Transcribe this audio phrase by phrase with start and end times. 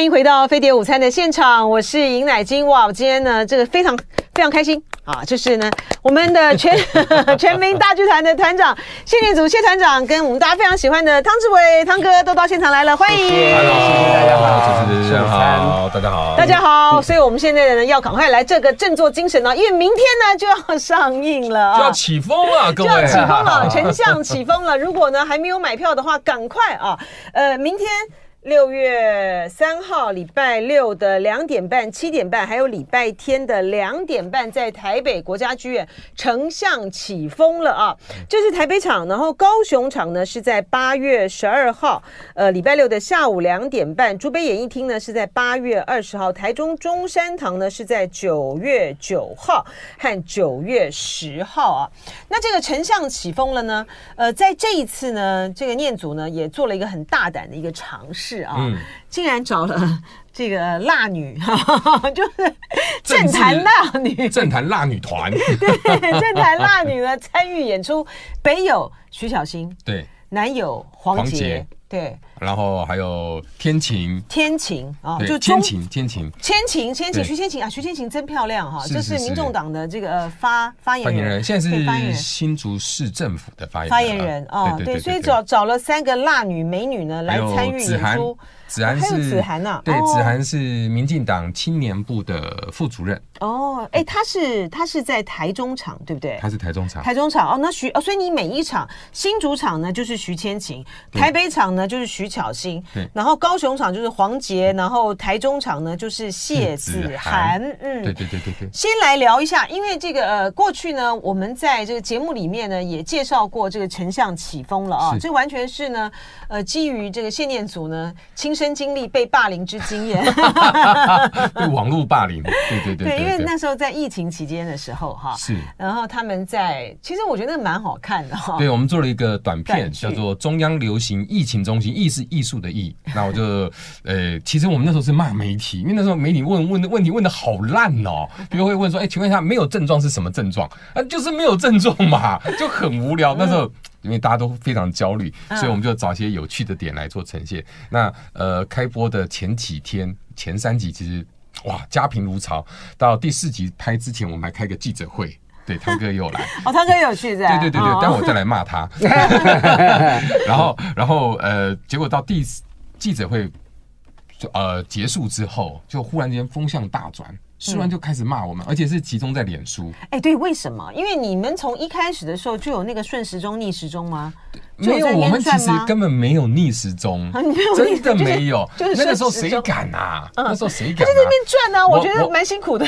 [0.00, 2.66] 欢迎回到飞碟午餐的现场，我是尹乃金。
[2.66, 3.94] 哇，我今天呢，这个非常
[4.32, 5.22] 非常开心啊！
[5.26, 5.70] 就是呢，
[6.00, 6.74] 我们的 全
[7.36, 8.74] 全民大剧团的团长
[9.04, 13.28] 谢念祖谢团长跟我们大家非常喜欢的汤志伟汤哥都到现场来了，欢迎！
[13.28, 17.02] 谢谢，谢谢大家好，主持人好，大家好，大家好。
[17.02, 24.78] 所以我们现在呢，要赶快来这个振作精神呢，因为明天呢就要上映了啊，就要起风了，各位，就要起风了， 丞相起风了。
[24.78, 26.98] 如果呢还没有买票的话，赶快啊！
[27.34, 27.86] 呃，明天。
[28.44, 35.86] 六月三号，礼拜六的两点半、七点半，还有礼拜天的两点半，在台北国家剧院，
[36.16, 37.94] 丞相起风了啊！
[38.30, 42.02] 这是台北场，然后高雄场呢是在八月十二号，
[42.34, 49.62] 呃，礼拜六的下午两点半，竹北演艺厅呢是在八月二十号，台中中山堂呢是在九月九号
[49.98, 51.84] 和九月十号啊。
[52.26, 53.86] 那这个丞相起风了呢？
[54.16, 58.29] 呃，在这一次呢，这个念祖呢也做了一个很大胆的一个尝试。
[58.30, 58.78] 是啊，嗯、
[59.08, 59.98] 竟然找了
[60.32, 61.36] 这个辣女，
[62.14, 62.54] 就是
[63.02, 68.06] 政坛辣女，政坛辣女团， 对，政坛辣女呢参与演出，
[68.40, 71.66] 北有徐小新，对，南有黄杰。
[71.88, 88.36] 对，然后还有天晴，天晴啊，就天晴，天晴，天晴，天晴，徐天晴啊，徐天晴真漂亮哈，这是民众党的这个发发言人，现在是新竹市政府的发言发言人啊，对，所以找找了三个辣女美女呢来参与演出。
[88.70, 90.56] 子涵是子涵呐，对，子涵是
[90.90, 93.20] 民进党青年部的副主任。
[93.40, 96.38] 哦，哎，他是他是在台中场，对不对？
[96.40, 97.58] 他是台中场，台中场哦。
[97.60, 102.80] 那徐哦，所以你每一场新竹场呢就是徐千晴，台北场呢就是徐巧芯，
[103.12, 107.60] 然后高雄场就是黄杰，然后台中场呢就是谢子涵。
[107.80, 108.68] 嗯，对对对对对。
[108.72, 116.08] 先来聊一下，因为这个呃过去呢，我们在这个节目里面呢也介绍过这个丞相起风了啊，这完全是呢
[116.46, 118.54] 呃基于这个谢念祖呢亲。
[118.60, 120.22] 身经历被霸凌之经验，
[121.54, 122.52] 被网络霸凌，对
[122.84, 128.58] 对对，对，因为那时候在疫情期间的时候，哈，是，然后他们在，其实我觉得蛮好看的哈。
[128.58, 132.94] 对，我们做了一个短片，叫做《中央流行疫情中心》，艺是艺术的艺。
[133.14, 133.42] 那我就，
[134.04, 140.68] 呃，其实我们那时候是骂媒体，因为那时候媒体问问的问题问的好烂哦，比如会问说，哎，请问一下，没有症状是什么症状？
[140.94, 143.34] 啊，就是没有症状嘛， 就很无聊。
[143.34, 143.70] 那时候。
[144.02, 147.62] 因为大家都非常焦虑，所以我们就找一些有趣的点来做呈现。
[147.90, 151.22] 那呃，开播的前几天，前三集其实
[151.66, 152.64] 哇，家贫如潮。
[152.96, 155.38] 到第四集拍之前，我们还开个记者会，
[155.70, 156.40] 对，汤哥又来。
[156.66, 157.56] 哦，汤哥有趣在。
[157.58, 158.88] 对对对对，待会我再来骂他。
[160.46, 162.44] 然后然后呃，结果到第
[162.98, 163.48] 记者会
[164.36, 167.38] 就呃结束之后，就忽然间风向大转。
[167.62, 169.92] 突然就开始骂我们，而且是集中在脸书。
[170.08, 170.90] 哎，对，为什么？
[170.94, 174.32] 因为你们从一开始的时候就有那个顺时钟逆时钟吗？
[174.80, 177.30] 没有，我们其实根本没有逆时钟，
[177.76, 178.68] 真的没有。
[178.78, 180.28] 那个时候谁敢啊？
[180.36, 180.98] 那时候谁敢？
[180.98, 182.86] 他在那边转呢，我觉得蛮辛苦的。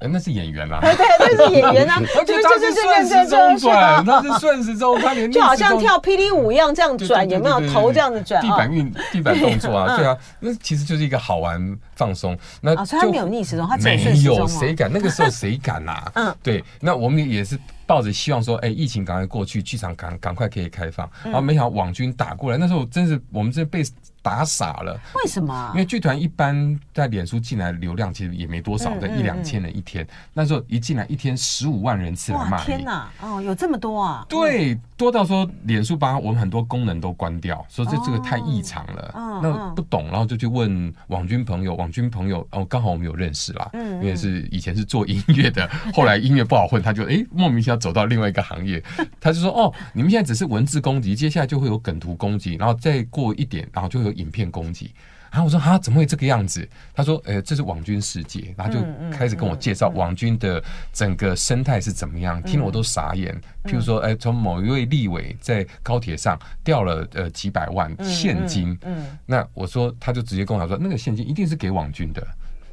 [0.00, 2.00] 那是演员啊， 对，那是演员啊。
[2.18, 8.40] 而且他是顺时钟转，他是顺时钟， 他连就好像跳霹雳舞一样这样转，有没有头这样子转？
[8.42, 11.60] 地板运地板动作啊，对啊，那其实就是一个好玩
[12.00, 12.36] 放松。
[12.62, 14.90] 那所以他没有逆时钟，他只有没有谁敢？
[14.90, 16.10] 那个时候谁敢啊？
[16.16, 16.64] 嗯，对。
[16.80, 17.58] 那我们也是。
[17.90, 21.10] 抱着希望说，哎，疫情赶快过去，剧场赶赶快可以开放。
[21.24, 23.82] 然后没想到网军打过来，那时候真是我们这被
[24.22, 24.98] 打傻了。
[25.16, 25.70] 为什么？
[25.74, 30.06] 因为剧团一般在脸书进来流量其实也没多少，在一两千人一天。
[30.32, 32.64] 那时候一进来一天十五万人次来骂你。
[32.64, 33.10] 天哪！
[33.20, 34.24] 哦，有这么多啊？
[34.28, 39.40] 对，多到说脸书把我们很多功能都关掉，说这这个太异常了。
[39.42, 43.68] 那不懂，然后就去问网军朋友，网军朋友哦，刚好我们有认识啦。
[43.72, 47.80] 嗯，因为是以前是做音乐的， 后来音乐不好混，他就哎莫名其妙。
[47.80, 48.82] 走到另外一个行业，
[49.18, 54.92] 他就说：“哦，你们现在只是文字攻击，接下来就会有梗图攻击，然后再过一点，然后就会有影片攻击。”
[55.30, 58.84] 然后我说：“啊，怎么会这个样子？”他说：“呃，这是网军世界。”然后就
[59.16, 60.60] 开始跟我介绍网军的
[60.92, 63.32] 整个生态是怎么样，听了我都傻眼。
[63.62, 72.26] 譬如说，哎，从某一位立委在高铁上掉了呃几百万现金，嗯那我说他就直接跟我说，那个现金一定是给网军的。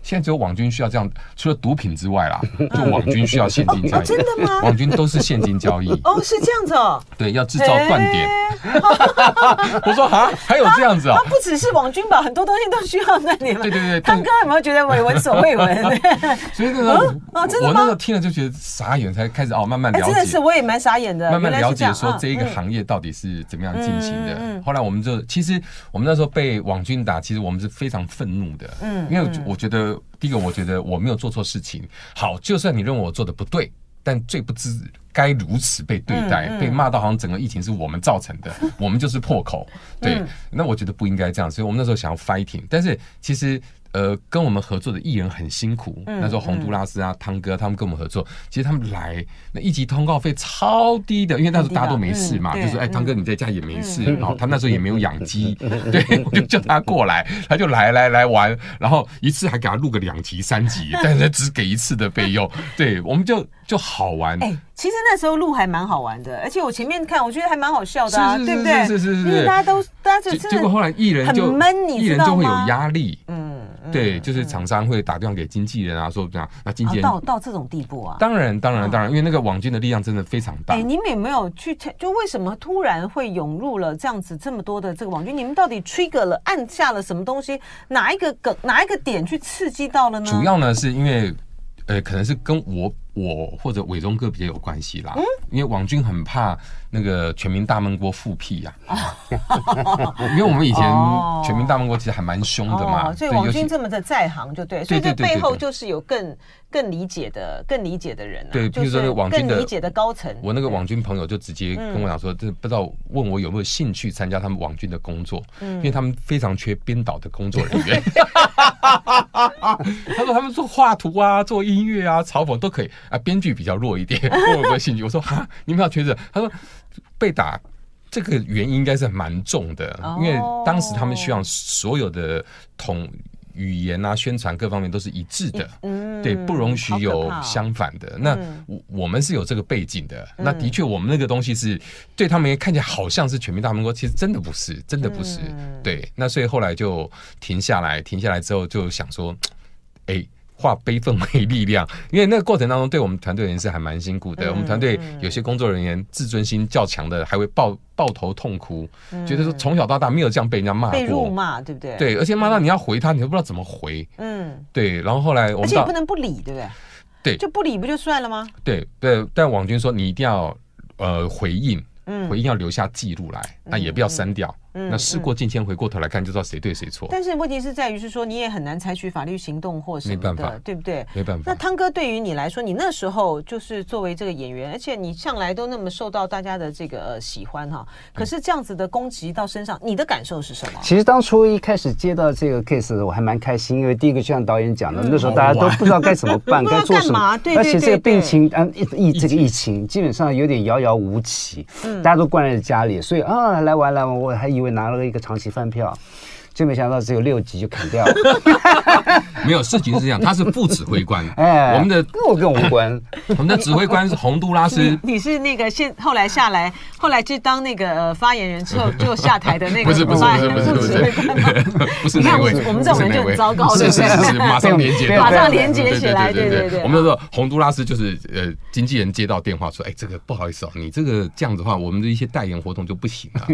[0.08, 1.06] 现在只有网军需要这样，
[1.36, 2.40] 除了毒品之外啦，
[2.74, 4.06] 就网军需要现金交易。
[4.06, 4.62] 真的吗？
[4.64, 5.92] 网军都是现金交易。
[6.06, 7.04] 哦，是这样子哦。
[7.18, 8.26] 对，要制造断点。
[9.86, 11.18] 我说啊，还有这样子啊？
[11.26, 13.54] 不只是网军吧，很多东西都需要断点。
[13.56, 14.00] 对对对。
[14.00, 15.76] 汤哥有没有觉得我闻所未闻？
[16.56, 17.68] 所以那个，哦，真的吗？
[17.68, 20.06] 我那时候听了就觉得傻眼，才开始哦，慢慢了解。
[20.06, 21.30] 真的是，我也蛮傻眼的。
[21.30, 24.62] 慢慢了解说这一个行业到底是怎么样进行的。
[24.66, 25.62] 后来我们就，其实
[25.92, 28.70] 我们那时候被网军打，其实我们是非常愤怒的。
[28.80, 29.06] 嗯。
[29.12, 29.97] 因为我觉得。
[30.20, 31.88] 第一个，我觉得我没有做错事情。
[32.16, 33.72] 好，就算你认为我做的不对，
[34.04, 34.70] 但最不知
[35.12, 39.68] 该如此被对待，嗯嗯、被骂到好像整个疫情是我们造成的， 我们就是破口。
[40.00, 43.62] 对，嗯、那我觉得不应该这样，所以我们那时候想要 fighting，但是其实。
[43.98, 46.04] 呃，跟我们合作的艺人很辛苦。
[46.06, 62.48] 嗯、那时候洪都拉斯啊、汤、嗯、哥他们跟我们合作，其实他们来那一集通告费超低的，因为那时候大家都没事嘛，嗯、就说哎，汤哥你在家也没事，嗯、然后他那时候也没有养鸡，嗯、 对， 我就叫他过来，他就来来来玩，然后一次还给他录个两集三集，但是只给一次的费用，
[62.78, 64.38] 对，我们就就好玩。
[64.40, 68.86] 欸其实那时候录还蛮好玩的，而且我前面看，我觉得还蛮好笑的啊，对不对？
[68.86, 73.57] 是是是是，因为大家都大家就结果后来艺人就很闷，你艺人就会有压力，嗯，
[73.92, 78.18] 对，就是厂商会打电话给经纪人啊，说这样，那经纪人到到这种地步啊？
[78.20, 80.76] 当然当然当然，因为那个网军的力量真的非常大。
[80.76, 81.78] 哎，你们有没有去？
[81.98, 85.36] 就为什么突然会涌入了这样子这么多的这个网军？
[85.36, 87.60] 你们到底 trigger 了按下了什么东西？
[87.88, 88.56] 哪一个梗？
[88.62, 90.26] 哪一个点去刺激到了呢？
[90.26, 91.34] 主要呢是因为。
[91.88, 96.56] 呃，可能是跟我我或者伟忠哥比较有关系啦，嗯，因为网军很怕
[96.92, 98.76] 那个全民大闷锅复辟呀，
[100.32, 100.84] 因为我们以前
[101.44, 106.38] 全民大闷锅其实还蛮凶的嘛，所以网军这么的在行就对，所以这背后就是有更
[106.70, 115.78] 更理解的、更理解的人，对，比如说那个网军的理解的高层，我那个网军朋友就直接跟我讲说，这不知道问我有没有兴趣参加他们网军的工作，嗯。
[115.78, 118.02] 因为他们非常缺编导的工作人员。
[120.18, 124.20] 他说他们做画图啊，做音乐啊，嘲讽都可以啊，编剧比较弱一点。
[124.32, 125.04] 我有没有兴趣？
[125.04, 126.18] 我说哈，你们要缺这？
[126.32, 126.52] 他说
[127.18, 127.60] 被打
[128.10, 132.44] 这个原因应该是蛮重的，因为当时他们需要所有的
[132.78, 133.08] 统
[133.54, 135.70] 语言啊、宣传各方面都是一致的，
[136.24, 138.18] 对，不容许有相反的。
[138.20, 141.80] 那我我们是有这个背景的，那的确我们那个东西是
[142.16, 145.40] 对他们也看起来好像是全民大闷锅，其实真的不是，真的不是。
[145.84, 147.10] 对，那所以后来就
[147.40, 149.36] 停下来，停下来之后就想说，
[150.06, 150.26] 哎。
[150.58, 154.48] 化悲愤为力量，因为那个过程当中，对我们团队人是还蛮辛苦的。
[154.48, 161.96] 嗯、我们团队有些工作人员自尊心较强的，还会抱抱头痛哭，嗯、觉得说从小到大没有这样被人家骂过，被辱骂，对不对？
[161.98, 164.08] 对，而且骂到你要回他，你都不知道怎么回。
[164.18, 165.00] 嗯，对。
[165.02, 166.68] 然后后来我们而且也不能不理，对不对？
[167.22, 168.48] 对，就不理不就算了吗？
[168.64, 170.56] 对对，但网军说你一定要
[170.98, 174.54] 呃回应，嗯，回应要留下记录来，那、嗯、也不要删掉。
[174.90, 177.08] 那事过境迁，回过头来看就知道谁对谁错。
[177.12, 181.06] 但是问题是在于是说，你也很难采取法律行动或什么的，对不对？
[181.14, 181.44] 没办法。
[181.46, 187.86] 那汤哥对于你来说，你那时候就是作为这个演员，而且你向来都那么受到大家的这个喜欢哈。
[188.14, 190.80] 可是这样子的攻击到身上，你的感受是什么？
[190.82, 197.38] 其实当初一开始接到这个 case，我还蛮开心，因为第一个就像导演讲的，那时候大家都不知道该怎么 办，该做什么。
[197.38, 205.48] 对，而且这个病情，嗯，疫这个疫情基本上有点遥遥无期，嗯大家都关在家里，所以啊，来玩来玩，我还以为拿了一个长期。
[205.50, 205.98] 饭票，
[206.58, 208.14] 就没想到只有六集就砍掉了。
[209.46, 211.24] 没有，事情是这样，他是副指挥官。
[211.38, 213.00] 哎，我们的跟我跟我无关。
[213.30, 214.98] 我们的指挥官是洪都拉斯。
[215.04, 219.92] 你是那个现后来下来，后来去当那个发言人之后就下台的那个。
[219.92, 222.52] 不是不是不是不是不是不是那位。
[222.66, 223.76] 我们这种人就很糟糕。
[223.76, 226.34] 是是是，马上连接，马上连接起来。
[226.34, 226.82] 对对对。
[226.82, 233.48] 我们说洪都拉斯就是呃，经纪人接到电话说，哎，这个不好意思哦，你这个这样子的话，我们的一些代言活动就不行了。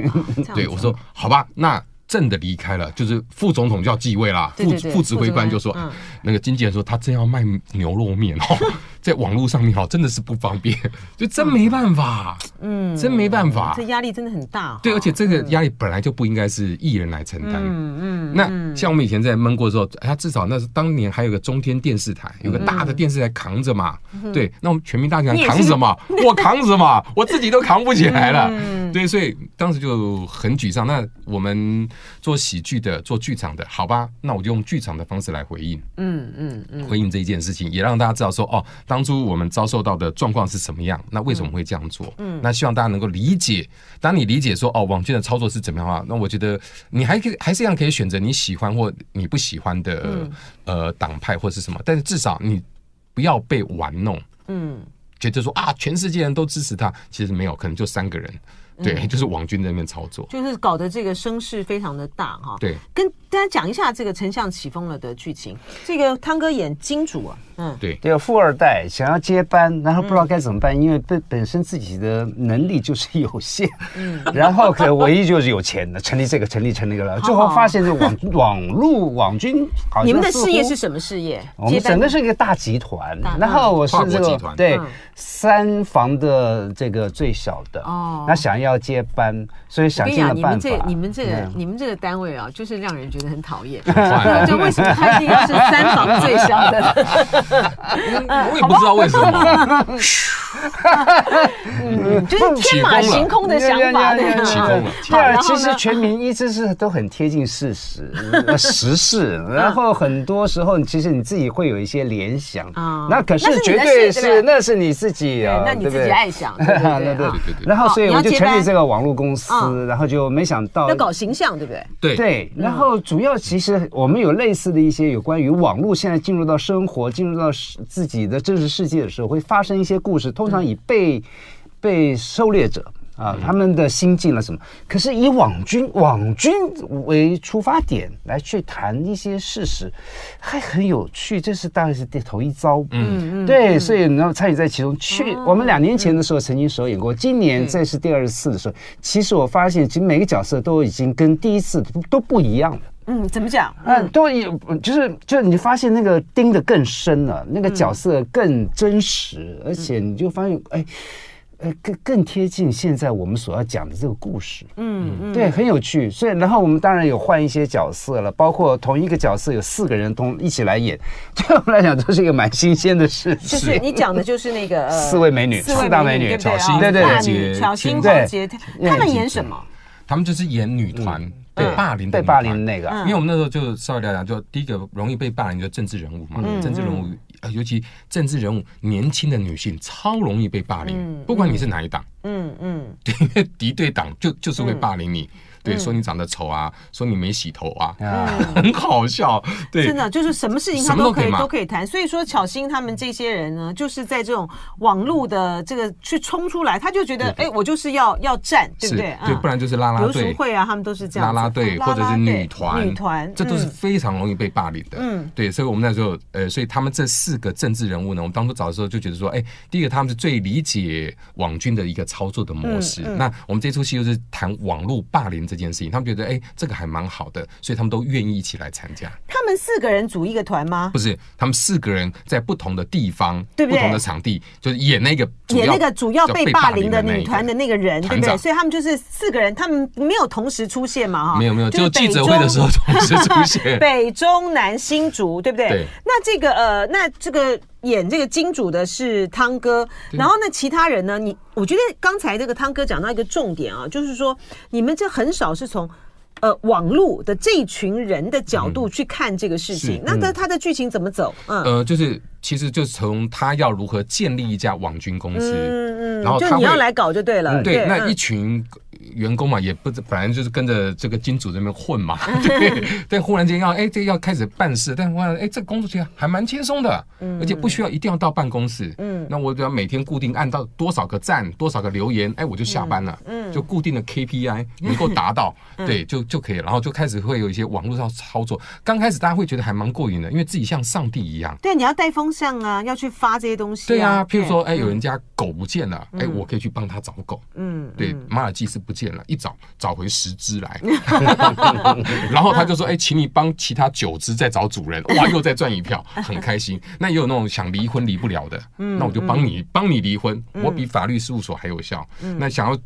[0.56, 1.84] 对，我说好吧，那。
[2.14, 4.54] 正的离开了，就是副总统就要继位啦。
[4.56, 5.76] 副副指挥官就说
[6.22, 8.58] ：“那个经纪人说他正要卖牛肉面哦，
[9.04, 10.76] 在网络上面哈，真的是不方便，
[11.16, 14.80] 就真没办法，嗯，真没办法，这压力真的很大。
[14.82, 17.62] 对，而且这个压力本来就不应该是艺人来承担。
[17.64, 23.98] 嗯嗯，那像我们以前在闷过的时候，他至少那是当年还有个中天电视台，有个大的电视台扛着嘛。
[24.34, 25.96] 对，那我们全民大讲扛什么？
[26.26, 27.06] 我扛什么？
[27.16, 28.50] 我自己都扛不起来了。
[28.94, 30.88] 对，所以当时就很沮丧。
[30.88, 31.88] 那我们。
[32.22, 42.14] 做喜剧的，做剧场的，好吧，那我就用剧场的方式来回应，嗯嗯嗯，回应这一件事情，也让大家知道说，哦，当初我们遭受到的状况是什么样，那为什么会这样做？
[42.20, 43.68] 嗯，那希望大家能够理解。
[44.00, 50.30] 当你理解说，哦，网军的操作是怎么样的话，那我觉得你还可以，还是一样可以选择你喜欢或你不喜欢的
[50.66, 52.62] 呃党派或是什么，但是至少你
[53.16, 54.80] 不要被玩弄，嗯，
[55.20, 58.32] 觉得说啊，全世界人都支持他，其实没有，可能就三个人。
[58.82, 62.56] 对，就是网军在那边操作，就是搞得这个声势非常的大哈。
[62.60, 65.58] 对，跟大家讲一下这个丞相起风了的剧情。
[65.86, 79.68] 这个汤哥演金主啊，嗯，对，这个富二代想要接班，然后不知道该怎么办，因为本本身自己的能力就是有限，嗯，然后可唯一就是有钱的，成立这个，成立成那个了，最后发现这网网络网军，
[80.06, 81.44] 你们的事业是什么事业？
[81.56, 84.80] 我们整个是一个大集团，然后我是这个对
[85.16, 87.82] 三房的这个最小的。
[87.84, 88.74] 哦，那想要。
[88.84, 90.50] 接班，所以想尽了办法。
[90.50, 93.82] 你们这、你们这个、你们这个单位啊，就是让人觉得很讨厌。
[94.46, 96.94] 就为什么他一定要是三房最小的？
[98.52, 99.86] 我也 不知道为什么。
[101.82, 104.92] 嗯，就是天马行空的想法，对起风了。
[105.10, 108.12] 对啊，其实全民一直是都很贴近事实、
[108.58, 113.08] 时事，然后很多时候其实你自己会有一些联想啊。
[113.10, 117.56] 那可是绝对是，那是你自己啊，那你自己爱想，对对对对。
[117.66, 119.54] 然后所以我就成立这个网络公司，
[119.86, 121.86] 然后就没想到要搞形象，对不对？
[122.00, 122.52] 对对。
[122.56, 127.50] 然后主要其实我们有类似的一些有关于网络现在进入到生活、进入到
[127.88, 131.22] 自己的真实世界的时候，会发生一些故事，通常以被
[131.82, 136.52] 被狩猎者啊他们的心境了什么，可是以网军网军
[137.06, 139.92] 为出发点来去谈一些事实，
[140.40, 141.40] 还很有趣。
[141.40, 144.98] 这是大概是头一遭，嗯嗯，对，所以然后参与在其中。
[144.98, 152.82] 去我们两年前的时候曾经首演过，今年这是第二次的时候，其实我发现其实每个角色都已经跟第一次都不一样了。
[153.08, 153.76] 嗯，怎么讲？
[153.86, 160.86] 嗯，都有，就是就是你发现那个盯得更深了，那个角色更真实，而且你就发现哎。
[161.82, 166.10] 更更贴近现在我们所要讲的这个故事，嗯，嗯对，很有趣。
[166.10, 170.98] 所以，然后我们当然有换一些角色了，包括同一个角色有四个人同一起来演，
[171.36, 173.36] 对我们来讲都是一个蛮新鲜的事。
[173.36, 178.50] 就是你讲的就是那个 四位美女，四大美女，巧心，对对对，巧心、黄捷，
[178.86, 179.56] 他们演什么？
[180.06, 182.90] 他们就是演女团被霸凌、被霸凌的那个。
[183.02, 187.08] 因为我们那时候就稍微聊聊，就第一个容易被霸凌的政治人物嘛，政治人物。
[187.52, 195.30] 尤其政治人物，年轻的女性超容易被霸凌，嗯、不管你是哪一党，嗯嗯，对， 因为敌对党就就是会霸凌你。
[195.64, 197.96] 嗯对，说你长得丑啊，说你没洗头啊，
[198.56, 199.42] 很好笑。
[199.72, 201.86] 对，真的就是什么事情他都可以都可以谈。
[201.86, 204.48] 所以说，巧心他们这些人呢，就是在这种
[204.80, 209.18] 网络的这个去冲出来，他就觉得，哎，我就是要要战，对不对？
[209.26, 210.24] 对，不然就是拉拉队。
[210.24, 211.34] 流会啊，他们都是这样。
[211.34, 214.98] 拉拉队或者是女团，女团，这都是非常容易被霸凌的。
[215.00, 223.02] 嗯，对，所以我们那时候，呃，所以他们这四个政治人物呢，我们当初找的时候就觉得说，哎，第一个他们是最理解网军的一个操作的模式。
[223.02, 226.34] 那我们这出戏又是谈网络霸凌这件事情，他们觉得，哎。
[226.34, 229.08] 哎，这个还蛮好的，所以他们都愿意一起来参加。
[229.28, 230.90] 他们四个人组一个团吗？
[230.92, 233.78] 不是，他们四个人在不同的地方，对不对？
[233.78, 238.36] 不同的场地，就是演那个演那个主要被霸凌的女团的那个人，对不对？
[238.38, 241.34] 所以他们就是四个人，他们没有同时出现嘛？
[241.34, 243.78] 哈，没有没有，就记者会的时候同时出现。
[243.78, 245.70] 北中南新竹，对不对？
[245.70, 245.86] 对。
[246.04, 251.18] 那这个呃，那这个演这个金主的是汤哥，然后呢其他人呢？
[251.18, 254.38] 你我觉得刚才这个汤哥讲到一个重点啊，就是说
[254.72, 255.90] 你们这很少是从。
[256.42, 261.34] 呃，网络的这一群人的角度去看这个事情，嗯、那他他的剧情怎么走？
[261.48, 268.64] 嗯，呃，就是其实就是从他要如何建立一家网军公司，嗯嗯，然后他就你要来搞就对了，嗯、对，对那一群。
[269.16, 285.54] 员工嘛，也不本来就是跟着这个金主这边混嘛， 对对，忽然间要哎，这要开始办事，但忽然哎，这个工作其实还蛮轻松的，嗯，而且不需要一定要到办公室，嗯，那我只要每天固定按到多少个赞，多少个留言，哎，我就下班了，嗯，就固定的 KPI 能够达到，
[285.86, 299.56] 对，就就可以，然后就开始会有一些网络上操作，刚开始大家会觉得还蛮过瘾的，因为自己像上帝一样，对，你要带风向啊，要去发这些东西，对啊，譬如说哎，有人家狗不见了，哎，我可以去帮他找狗，嗯，对，马尔济斯不见了，一找。
[299.78, 300.82] 找回十只来，
[302.32, 306.80] 然后他就说：“哎，请你帮其他九只再找主人，哇， 又再赚一票，很开心。
[306.98, 312.08] 那也有那种想离婚离不了的，那我就帮你帮你离婚，我比法律事务所还有效。
[312.38, 312.78] 那想要。”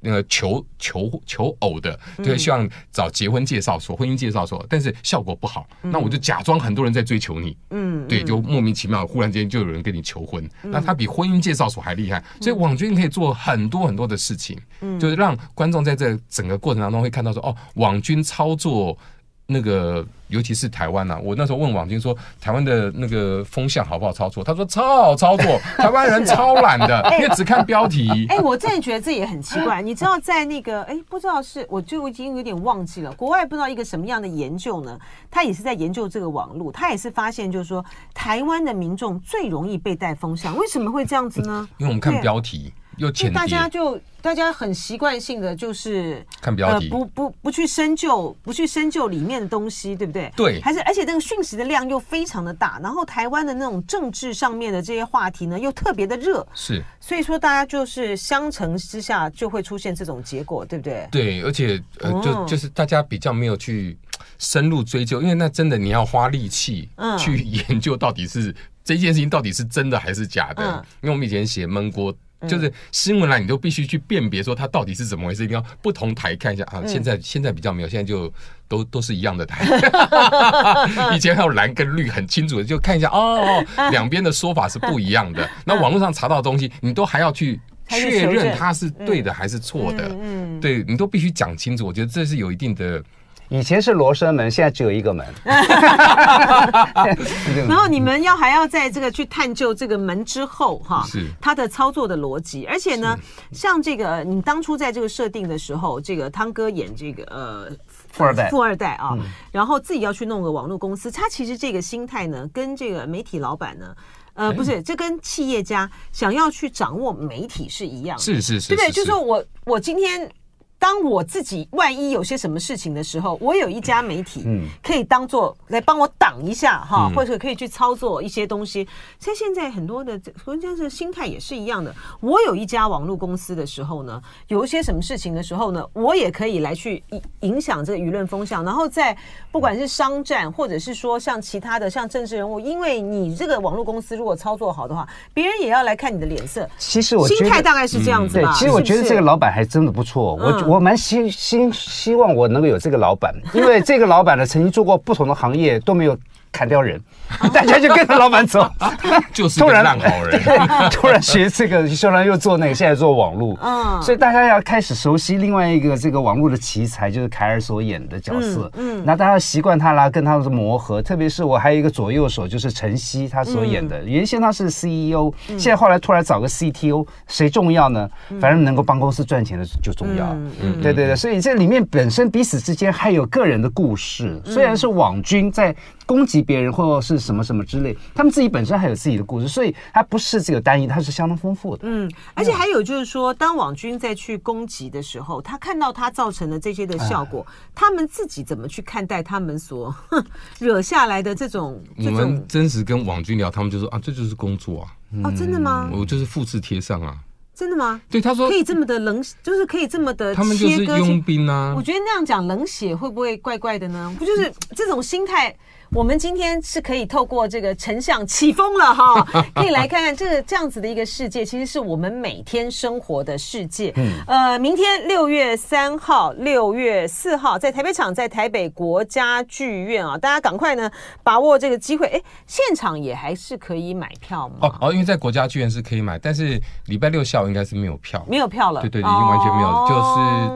[0.00, 14.58] 那个求求求偶的，就希望找结婚介绍所、婚姻介绍所，但是效果不好，那我就假装很多人在追求你，嗯，对，就莫名其妙，忽然间就有人跟你求婚，那他比婚姻介绍所还厉害，所以网军可以做很多很多的事情，
[14.98, 18.96] 就是让观众在这整个过程当中会看到说，哦，网军操作。
[19.48, 24.42] 那个，尤其是台湾呐、啊，我那时候问网军说，台湾的那个风向好不好操作？
[24.42, 28.26] 他说超好操作， 台湾人超懒的，因为只看标题。
[28.28, 29.80] 哎，我真的觉得这也很奇怪。
[29.80, 33.12] 你知道，在那个，哎，不知道是，我就已经有点忘记了。
[33.12, 34.98] 国外不知道一个什么样的研究呢？
[35.30, 41.68] 他也是在研究这个网络，他也是发现，就是说，台湾的民众最容易被带风向，为什么会这样子呢？
[41.78, 42.72] 因为我们看标题。
[42.96, 50.32] 又就大家就大家很习惯性的就是看标题，不不不去深究，不去深究里面的东西，对不对？
[50.36, 61.08] 对，还是而且那个讯息的量又非常的大，然后台湾的那种政治上面的这些话题呢，又特别的热，是，所以说大家就是相乘之下就会出现这种结果，对不对？
[61.10, 63.98] 对，而且呃，就就是大家比较没有去
[64.38, 66.88] 深入追究，因为那真的你要花力气
[67.18, 67.38] 去
[67.68, 68.54] 研究到底是。
[68.86, 70.86] 这件事情到底是真的还是假的？
[71.02, 76.82] 因为我们以前写焖锅就是新闻栏你都必须去辨别说它到底是怎么回事，一定要不同台看一下啊。
[76.86, 78.32] 现在现在比较没有，现在就
[78.68, 79.64] 都都是一样的台。
[81.16, 85.48] 以前还有蓝跟绿很清楚的，就看一下哦，两边的说法是不一样的。
[85.64, 90.08] 那网络上查到的东西，你都还要去确认它是对的还是错的。
[90.20, 91.86] 嗯，对你都必须讲清楚。
[91.86, 93.02] 我觉得这是有一定的。
[93.48, 95.26] 以前是罗生门，现在只有一个门。
[97.68, 102.66] 然后你们要还要在这个去探究这个门之后，哈，是它的操作的逻辑。
[102.66, 103.16] 而且呢，
[103.52, 107.70] 像这个你当初在这个设定的时候，这个汤哥演这个呃
[108.10, 109.16] 富二代，富二代啊，
[109.52, 113.94] 然后自己要去弄个网络公司，他其实这个心态呢，跟这个媒体老板呢，
[114.34, 118.90] 呃，不是，这跟企业家想要去掌握媒体是一样的，是是是，对不对？
[118.90, 120.28] 就是说我我今天。
[120.86, 128.86] 当我自己万一有些什么事情的时候，我有一家媒体，嗯可以当做来帮我挡一下哈，或者可以去操作一些东西。
[129.18, 130.12] 像现在很多的，
[130.44, 131.92] 人家的心态也是一样的。
[132.20, 138.64] 我有一家网络公司的时候呢，有一些什么事情的时候呢，我也可以来去影影响这个舆论风向。
[138.64, 139.16] 然后在
[139.50, 146.68] 不管是商战，或者是说像其他的像政治人物，因为你这个网络公司如果操作好的话，别人也要来看你的脸色。
[146.78, 148.52] 其实我心态大概是这样子吧。
[148.56, 150.36] 其实我觉得这个老板还真的不错。
[150.36, 150.75] 我。
[150.75, 156.14] 我我蛮希希希望我能够有这个老板，因为这个老板呢，曾经做过不同的行业，都没有。
[156.56, 156.98] 砍掉人，
[157.52, 158.66] 大家就跟着老板走，
[159.30, 160.40] 就是突然烂好人，
[160.90, 178.08] 突然学这个，突然又做那个，现在做网络，嗯，所以大家要开始熟悉另外一个这个网络的奇才，就是凯尔所演的角色，嗯，那大家习惯他啦，跟他的磨合，特别是我还有一个左右手，就是晨曦他所演的，原先他是 CEO，现在后来突然找个 CTO，谁重要呢？
[178.40, 180.26] 反正能够帮公司赚钱的就重要，
[180.62, 185.76] 嗯，对对对，所以这里面本身彼此之间还有个人的故事，虽然是网军在。
[186.06, 191.82] 攻击别人或是什么什么之类，他们自己本身还有自己的故事，所以它不是这个单一，它是相当丰富的。
[191.84, 197.44] 嗯，而且还有就是说，当网军在去攻击的时候，他看到他造成的这些的效果，
[197.74, 199.94] 他们自己怎么去看待他们所
[200.60, 201.82] 惹下来的这种？
[201.98, 204.88] 我们真实跟网军聊，他们就说啊，这就是工作啊。
[205.24, 205.90] 哦，真的吗？
[205.92, 207.16] 我就是复制贴上啊。
[207.54, 208.00] 真的吗？
[208.10, 210.34] 对，他说可以这么的冷，就是可以这么的。
[210.34, 211.72] 他们就是佣兵啊。
[211.74, 214.14] 我觉得那样讲冷血会不会怪怪的呢？
[214.18, 215.56] 不就是这种心态？
[215.90, 219.22] 我们今天是可以透过这个成像起风了哈，
[219.54, 223.92] 可以来看看这个这样子的一个世界，其实是我们每天生活的世界。
[223.96, 230.90] 嗯，呃，明天六月三号、六月四号在台北场，在台北国家剧院啊，大家赶快呢
[231.22, 232.06] 把握这个机会。
[232.08, 234.56] 哎，现场也还是可以买票吗？
[234.62, 238.80] 哦哦，因为在国家剧院是可以买，但是礼拜六下午应该是没有票，没有票了。
[238.80, 239.94] 对对，已经完全没有，哦、就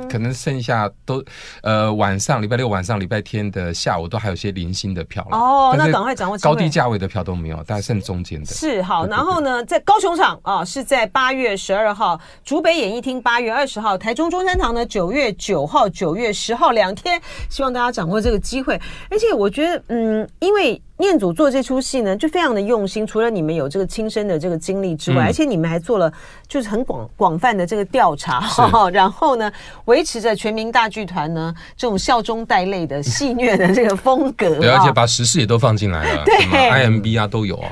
[0.03, 1.25] 是可能剩下都
[1.63, 5.20] 呃晚上礼拜六晚上礼拜天的下午都还有些零星的票。
[5.31, 6.39] 哦，那赶快掌握。
[6.39, 8.47] 高低价位的票都没有，大概剩中间的。
[8.47, 18.81] 是好，然后呢，在高雄场啊，是在八月十二号，竹北演艺厅八月二十号，台中中山堂呢九月九号、九月十号两天，希望大家掌握这个机会。
[19.11, 20.81] 而且我觉得，嗯，因为。
[21.01, 23.05] 念祖做这出戏呢，就非常的用心。
[23.05, 26.13] 除了你们有这个亲身的这个经历之外，嗯、而且你们还做了
[26.47, 29.51] 就是很广广泛的这个调查，是 然后呢，
[29.87, 34.55] 维持着全民大剧团呢这种笑中带泪的戏谑的这个风格。
[34.61, 37.69] 对，而且把时事也都放进来了，对，IMB 啊都有啊。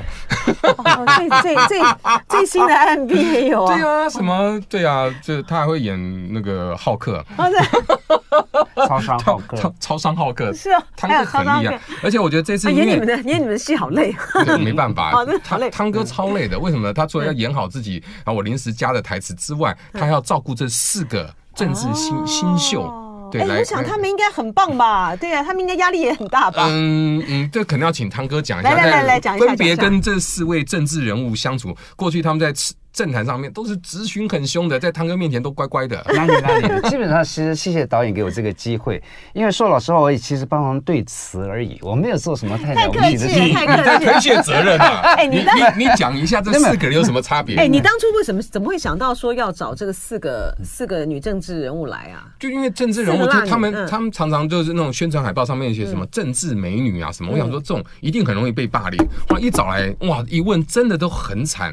[0.79, 1.81] 哦、最最最
[2.29, 3.75] 最新的 IMB 也有啊。
[3.77, 7.25] 对啊，什么对啊，就他还会演那个浩克。
[7.37, 11.79] 哦、对超商浩克，超超商浩克是啊，汤哥很厉害。
[12.03, 14.15] 而且我觉得这次因为演你们的戏好累，
[14.61, 15.13] 没办法，
[15.45, 16.59] 汤汤哥超累的。
[16.59, 16.93] 为什么呢？
[16.95, 22.91] 他除了要演好自己，然后我临时加的台词之外，他还要照顾这四个政治新新秀。
[23.31, 25.15] 对，来，我想他们应该很棒吧？
[25.15, 26.67] 对啊，他们应该压力也很大吧？
[26.71, 28.71] 嗯嗯，这可能要请汤哥讲一下。
[28.71, 29.47] 来来来来，讲一下。
[29.47, 32.73] 分别跟这四位政治人物相处，过去他们在吃。
[32.99, 36.05] 政坛上面都是直询很凶的，在汤哥面前都乖乖的。
[36.13, 39.01] 哪里哪里， 基本上其实谢谢导演给我这个机会，
[39.33, 43.55] 因为说老实话，我也其实帮忙对词而已，我没有做什么太了不起的事情。
[43.55, 44.85] 太客气了，太推卸责任了。
[45.17, 47.55] 哎，你你你讲一下这四个人有什么差别？
[47.55, 52.27] 哎，你当初为什么怎么会想到说要找这个四个四个女政治人物来啊？
[52.41, 58.99] 就因为政治人物，就他们他们常常就是那种宣传海报上面写什么政治美女啊什么，我想说这种一定很容易被霸凌。
[59.29, 61.73] 哇，一找来哇一问，真的都很惨，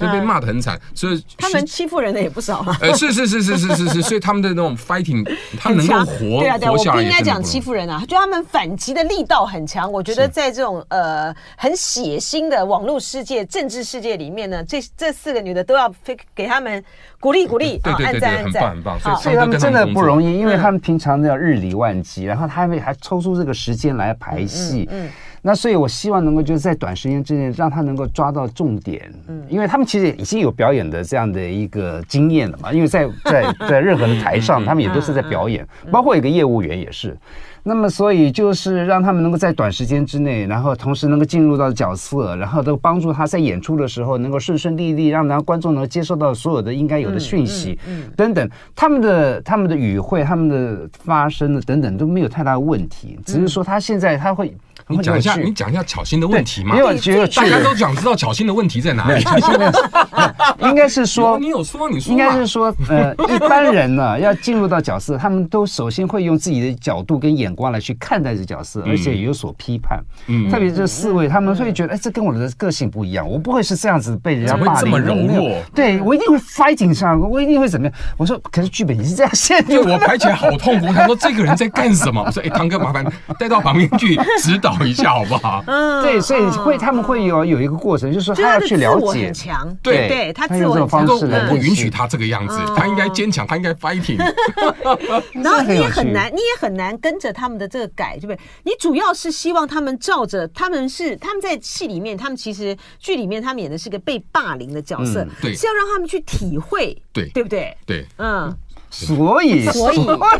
[0.00, 1.22] 就被骂得很惨，所以。
[1.36, 2.78] 他们欺负人的也不少啊！
[2.80, 5.22] 呃，是是是是是是是，所以他们的那种 fighting，
[5.60, 9.90] 他能够活对啊对啊，我不应该讲欺负人啊，就他们反击的力道很强。
[9.90, 16.82] 我觉得在这种呃很血腥的网络世界、政治世界里面呢，这这四个女的都要给给他们
[17.24, 19.16] 鼓励鼓励，对对对，很棒很棒。
[19.16, 24.86] 所以他们真的不容易，因为他们平常都要日理万机，然后他们还抽出这个时间来排戏。
[24.92, 25.08] 嗯。
[25.40, 37.16] 那所以我希望能够就是在短时间之内让他能够抓到重点，嗯，因为他们其实已经有表演的这样的一个经验了嘛，因为在在在任何的台上，他们也都是在表演，包括一个业务员也是。
[37.66, 54.54] 那么，所以就是让他们能够在短时间之内，然后同时能够进入到角色，然后都帮助他在演出的时候能够顺顺利利，让然后观众能够接受到所有的应该有的讯息，嗯，等等，他们的他们的语汇、他们的发声的等等都没有太大的问题，只是说他现在他会。
[54.88, 56.76] 你讲一下，你讲一下巧心的问题嘛？
[56.76, 59.24] 因为我觉得大家都想知道巧心的问题在哪里。
[60.60, 70.02] 应该是说，你有说，你说，应该是说， 呃，一般人呢要进入到角色，他们都首先会用自己的角度跟眼光来去看待这角色，而且也有所批判。
[70.26, 74.80] 嗯，特别这四位，他们会觉得，哎，这跟我的个性不一样，我不会是这样子被人家骂的。
[74.80, 75.62] 这么柔弱？
[75.74, 77.96] 对，我一定会 fighting 上，我一定会怎么样？
[78.16, 79.68] 我说，可是剧本也是这样写的。
[79.74, 80.86] 就我排起来好痛苦。
[80.92, 82.22] 他说，这个人在干什么？
[82.24, 83.04] 我说，哎，汤哥，麻烦
[83.38, 85.62] 带到旁边去指导一下，好不好？
[85.66, 94.18] 嗯，对，所以会他们会有有一个过程，就是说他要去了解，强，对对，他自我这种方式来不允许他这个样子，他应该坚强，他应该 fighting。
[95.42, 98.38] 然后你也很难， 你也很难跟着他们的这个改，对不对？
[98.62, 107.76] 你主要是希望他们照着，他们是他们在戏里面，他们其实剧里面他们演的是个被霸凌的角色，对，是要让他们去体会，对，对不对？
[107.86, 108.54] 对，嗯。
[109.06, 109.92] 所以，所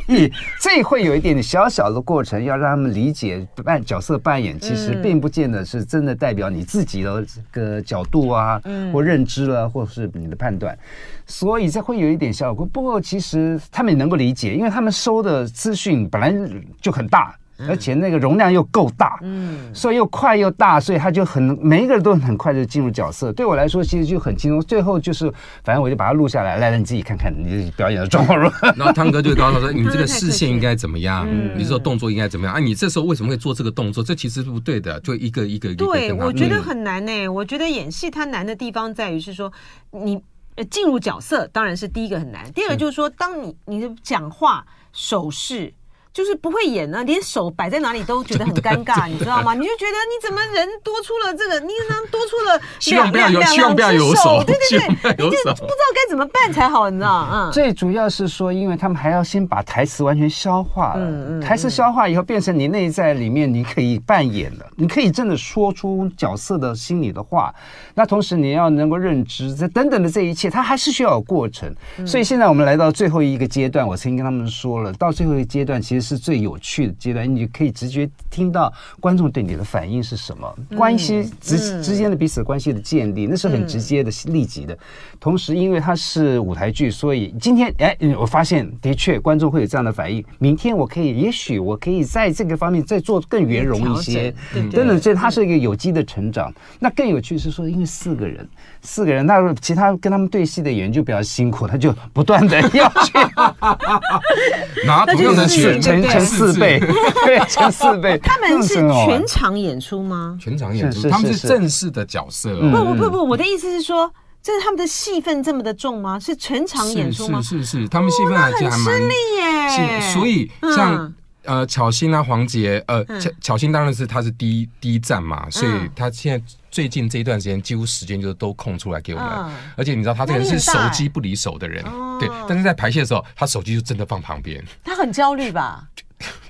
[0.07, 8.61] 以，这会有一点小小的过程，要让他们理解扮角色扮演，其实并不见得是真的代表你自己的这个角度啊，
[8.93, 10.79] 或认知了，或是你的判断。
[11.27, 12.65] 所以，这会有一点效果。
[12.65, 16.33] 不过，其实他们也能够理解，因为他们收的资讯本来
[16.81, 17.35] 就很大。
[17.69, 23.33] 而且那个容量又够大，嗯，所以又快又大，所以他就很每一个人都很快就进入角色。
[23.33, 24.61] 对我来说，其实就很轻松。
[24.61, 28.67] 最后就是，反正我就把它录下来，来，来你自己看看你表演的状况如何。
[28.77, 31.27] 然后汤哥就告诉他说：“你这个视线应该怎么样？
[31.31, 32.57] 嗯、你这个动作应该怎么样？
[32.57, 34.03] 啊，你这时候为什么会做这个动作？
[34.03, 34.99] 这其实是不对的。
[35.01, 35.85] 就一个一个一个。
[35.85, 37.29] 对，我觉得很难呢、欸。
[37.29, 39.53] 我觉得演戏它难的地方在于是说，
[39.93, 40.21] 你
[40.71, 45.73] 进入角色当然是第一个很难，第二个就是说，当你你的讲话手势。
[46.15, 49.53] 就是不会演呢，连手摆在哪里都觉得很 尴尬，你知道吗？
[49.53, 57.29] 你就觉得你怎么人多出了这个，你能多出了 两两两只手，对对对，你就 不知道该怎么办才好，你知道？
[57.33, 67.53] 嗯，最主要是说，因为他们还要先把台词完全消化了，台词消化以后变成你内在里面你可以扮演的，你可以真的说出角色的心里的话。
[67.93, 71.75] 那同时你要能够认知这等等的这一切，它还是需要有过程。
[72.07, 76.04] 所以现在我们来到最后一个阶段，我曾经跟他们说了，到最后一个阶段其实。
[76.05, 84.77] 是最有趣的阶段，你可以直接听到观众对你的反应是什么，关系之之间的彼此关系的建立，那是很直接的、立即的。
[85.19, 90.23] 同时，因为它是舞台剧，所以今天哎，我发现的确观众会有这样的反应。
[90.39, 96.53] 明天我可以，也许我可以在这个方面再做更圆融一些，等等，这它是一个有机的成长。
[96.79, 98.47] 那更有趣是说，因为四个人，
[98.83, 103.13] 四个人，那其他跟他们对戏的演员就比较辛苦，他就不断的 要去
[104.87, 105.07] 拿。
[105.15, 106.81] 用的是乘乘四倍，
[107.25, 108.19] 对，乘四倍。
[108.23, 108.75] 他们是
[109.07, 110.37] 全场演出吗？
[110.41, 112.55] 全场演出，他们是正式的角色。
[112.71, 114.11] 不不不不，我的意思是说，
[114.43, 116.19] 这是他们的戏份这么的重吗？
[116.19, 117.41] 是全场演出吗？
[117.43, 120.01] 是是是，他们戏份还很吃力耶。
[120.13, 121.13] 所以像
[121.45, 126.45] 呃巧心啊黄杰呃巧巧心当然是他是第一第一站嘛，所以他现在。
[126.75, 129.29] 最近这一段时间，几乎时间就是都空出来给我们，
[129.77, 131.85] 而且你知道他这个人是手机不离手的人，
[132.19, 132.29] 对。
[132.49, 134.61] 但是在排泄的时候，他手机就真的放旁边。
[134.83, 135.87] 他很焦虑吧？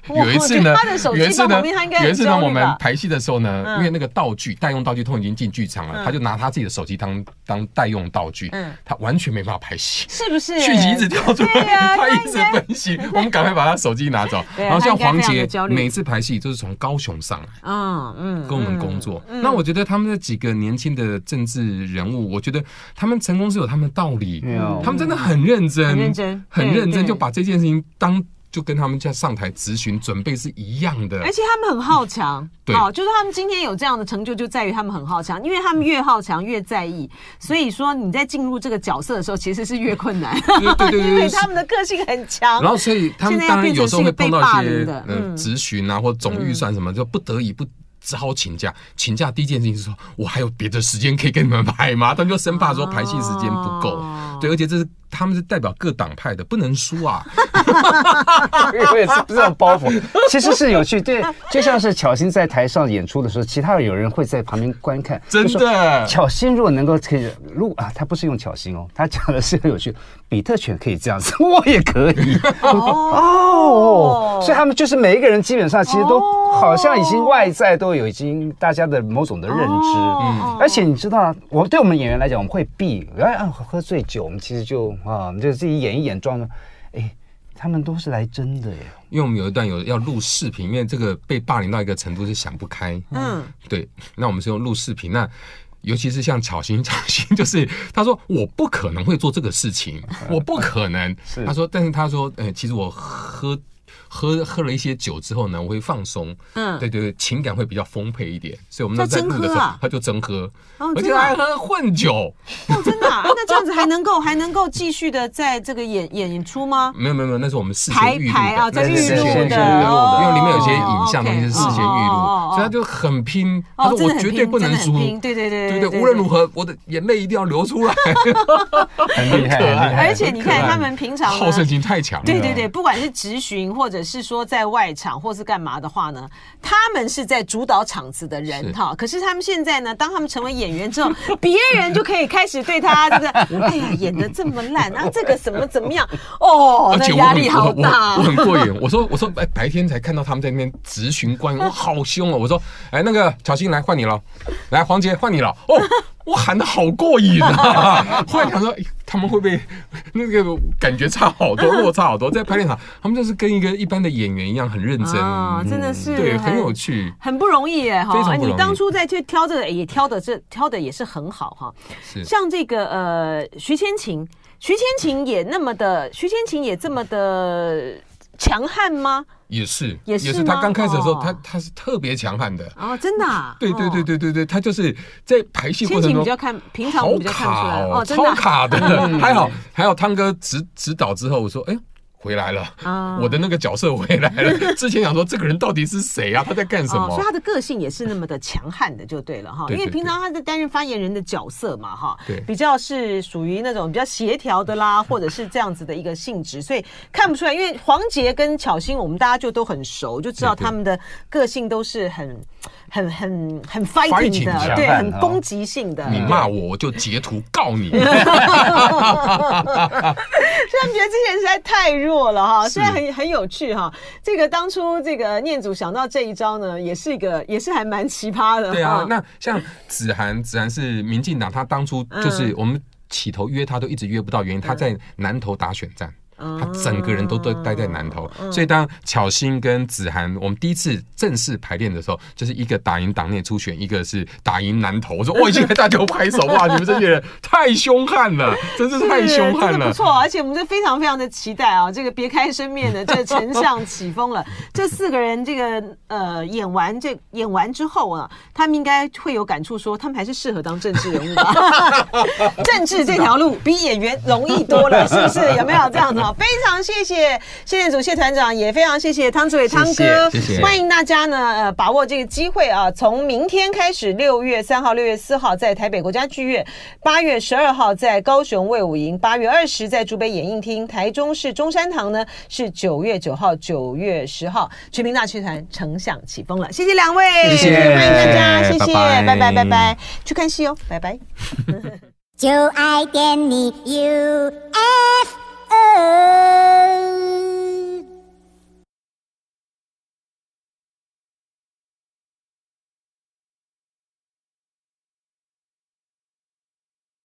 [0.09, 0.75] 有一次呢，
[1.15, 1.63] 有一次呢，
[2.03, 8.51] 有一次呢，我们排戏的时候呢，因为那个道具代用道具都已经进剧场了，他就拿他自己的手机当当代用道具，
[8.85, 10.59] 他完全没办法排戏，是不是？
[10.61, 11.65] 续集一直跳出来，
[11.99, 14.45] 他一直分析，我们赶快把他手机拿走。
[14.57, 19.21] 然后像黄杰，每次排戏都是从高雄上来，嗯嗯，跟我们工作。
[19.43, 20.05] 那我觉得他们。
[20.15, 22.63] 这几个年轻的政治人物，我觉得
[22.95, 24.45] 他们成功是有他们的道理，
[24.85, 28.23] 他们真的很认真，很认真，很认真，就把这件事情当
[28.55, 40.41] 就跟他们在上台咨询准备是一样的，而且他们很好强，对，就是他们今天有这样的成就，就在于他们很好强，因为他们越好强越在意，所以说你在进入这个角色的时候，其实是越困难，
[40.79, 47.67] 对 因为他们的个性很强，然后所以他们当然有时候会碰到一些嗯咨询啊，或总预算什么，就不得已不。
[48.07, 52.15] 只好请假，请假第一件事情是说，我还有别的时间可以跟你们排吗？
[52.15, 57.25] 他们就生怕说排戏时间不够，哦、对，而且这是他们是代表各党派的，不能输啊。
[58.93, 65.21] 我也是这种包袱，其实是有趣，对，就像是巧心在台上演出的时候，其他有人会在旁边观看。
[65.29, 69.95] 真的，巧心如果能够可以，如果啊，他不是用巧心哦，他讲的是很有趣，
[70.29, 72.71] 比特犬可以这样子， 我也可以哦，
[73.19, 76.21] 哦，所以他们就是每一个人基本上其实都。
[76.55, 86.39] 好像已经外在都有已经大家的某种的认知，嗯，而且你知道，我对我们演员来讲，我们会避，哎，喝醉酒，我们其实就啊，就自己演一演，装。
[86.39, 86.49] 的，
[86.93, 87.15] 哎，
[87.55, 88.79] 他们都是来真的耶。
[89.11, 95.29] 因为我们有一段有要录视频，因为这个被霸凌到一个程度是想不开，嗯，对，那我们是用录视频，那
[95.83, 101.45] 尤其是像巧心，巧心就是他说我不可能会做这个事情，我不可能， 是。
[101.45, 103.59] 他说，但是他说，哎，其实我喝。
[104.15, 110.49] 喝喝了一些酒之后呢，我会放松，嗯，对对对，情感会比较丰沛一点，所以我们在录的时候，他就真喝，
[110.79, 112.33] 而且还喝混酒，
[112.69, 116.95] 哦，真的， 那这样子还能够还能够继续的在这个演演出吗？
[116.97, 122.15] 没有没有没有，那是我们事先预录的，在预录的，因为里面有些影像东西是事先预录，
[122.55, 127.93] 所以他就很拼，他说我绝对不能输，对对对对对，无论如何我的眼泪一定要流出来，
[129.17, 134.04] 很厉害，而且你看他们平常好胜心太强了，对对对，不管是执行或者。
[134.05, 136.29] 是说在外场或是干嘛的话呢？
[136.61, 138.95] 他们是在主导场子的人哈。
[138.97, 146.07] 可是他们现在呢，当他们成为演员之后， 别人就可以开始对他这个，哎呀，演的这么烂啊，这个什么怎么样？
[146.41, 148.79] 哦，那压力好大，我很过瘾。
[148.81, 152.37] 我说我说，哎，白天才看到他们在那边质询官员，我好凶哦。
[152.37, 154.21] 我说，哎，那个巧心来换你了，
[154.71, 155.49] 来黄杰换你了。
[155.69, 155.81] 哦。
[156.25, 158.25] 我喊的好过瘾啊！
[158.29, 159.61] 后来想说，他们会不会
[160.13, 160.43] 那个
[160.81, 162.31] 感觉差好多，落差好多？
[162.31, 168.03] 在排练场， 他们就是跟一个一般的演员一样，很认真啊，真的是对，很有趣，很不容易耶！
[168.03, 171.73] 哈，你当初在去挑这个，也挑的这挑的也是很好哈。
[172.03, 174.27] 是像这个呃，徐千晴，
[174.59, 177.95] 徐千晴也那么的，徐千晴也这么的
[178.39, 179.25] 强悍吗？
[179.49, 182.67] 也是，也是他刚开始的时候，他他是特别强悍的。
[182.77, 183.25] 哦，真的，
[183.61, 184.95] 对对对对对对，他就是
[185.25, 187.83] 在排戏过程中比较看平常比较看出来。
[187.83, 188.79] 哦，真的超卡的，
[189.19, 191.79] 还 好还好，汤哥指指导之后，我说哎。
[192.25, 192.67] 回来了，
[193.21, 194.59] 我的那个角色回来了。
[194.75, 196.43] 之前想说这个人到底是谁啊？
[196.43, 197.11] 他在干什么？
[197.11, 199.67] 所以他的个性也是那么的强悍的，就对了哈。
[199.69, 206.83] 因为平常他在担任发言人的角色嘛，哈，比较是属于那种比较协调的啦， 或者是这样子的一个性质，所以
[207.13, 207.53] 看不出来。
[207.53, 212.43] 因为黄杰跟巧心，我们大家就都很熟，就知道他们的个性都是很。
[212.91, 216.09] 很很很 fighting 的，对，很攻击性的。
[216.09, 217.91] 你骂我，我就截图告你。
[217.95, 218.09] 虽然
[220.93, 223.93] 觉得这些人实在太弱了哈，虽然很很有趣哈。
[224.23, 228.73] 这个当初这个念祖想到这一招呢，也是一个，也是还蛮奇葩的。
[228.73, 236.13] 对啊，那像子涵，子涵是民进党，他当初就是我们起头约他都一直约不到，原因他在南投打选战。
[236.37, 245.15] 他整个人都都待在南投，所以当巧心跟子涵我们第一次正式排练的时候，就是一个打赢党内初选，一个是打赢南投。
[245.15, 250.11] 我说我已经给大家拍手哇， 你们这些人太凶悍了，真是太凶悍了，不错。
[250.11, 254.45] 而且我们就非常非常的期待啊，这个别开生面的这丞相起风了，
[254.75, 261.55] 这四个人这个呃演完这演完之后啊，他们应该会有感触，说他们还是适合当政治人物吧。
[262.65, 265.55] 政治这条路比演员容易多了，是不是？
[265.57, 266.24] 有没有这样子？
[266.33, 276.67] 非常谢谢谢念祖谢团长，也非常谢谢汤志伟汤哥，谢谢，欢迎大家呢，呃，把握这个机会啊，从明天开始，六月三号、六月四号在台北国家剧院，
[277.03, 287.25] 八月十二号在高雄卫武营，八月二十在竹北演艺厅，台中市中山堂呢是九月九号、九月十号，全民大剧团丞相起风了，谢谢两位，
[287.57, 289.55] 谢谢，欢迎大家，谢谢，拜拜。
[289.55, 291.17] 拜拜，去看戏哦，拜拜，
[292.37, 295.44] 就爱点你 UFO
[295.75, 297.44] أن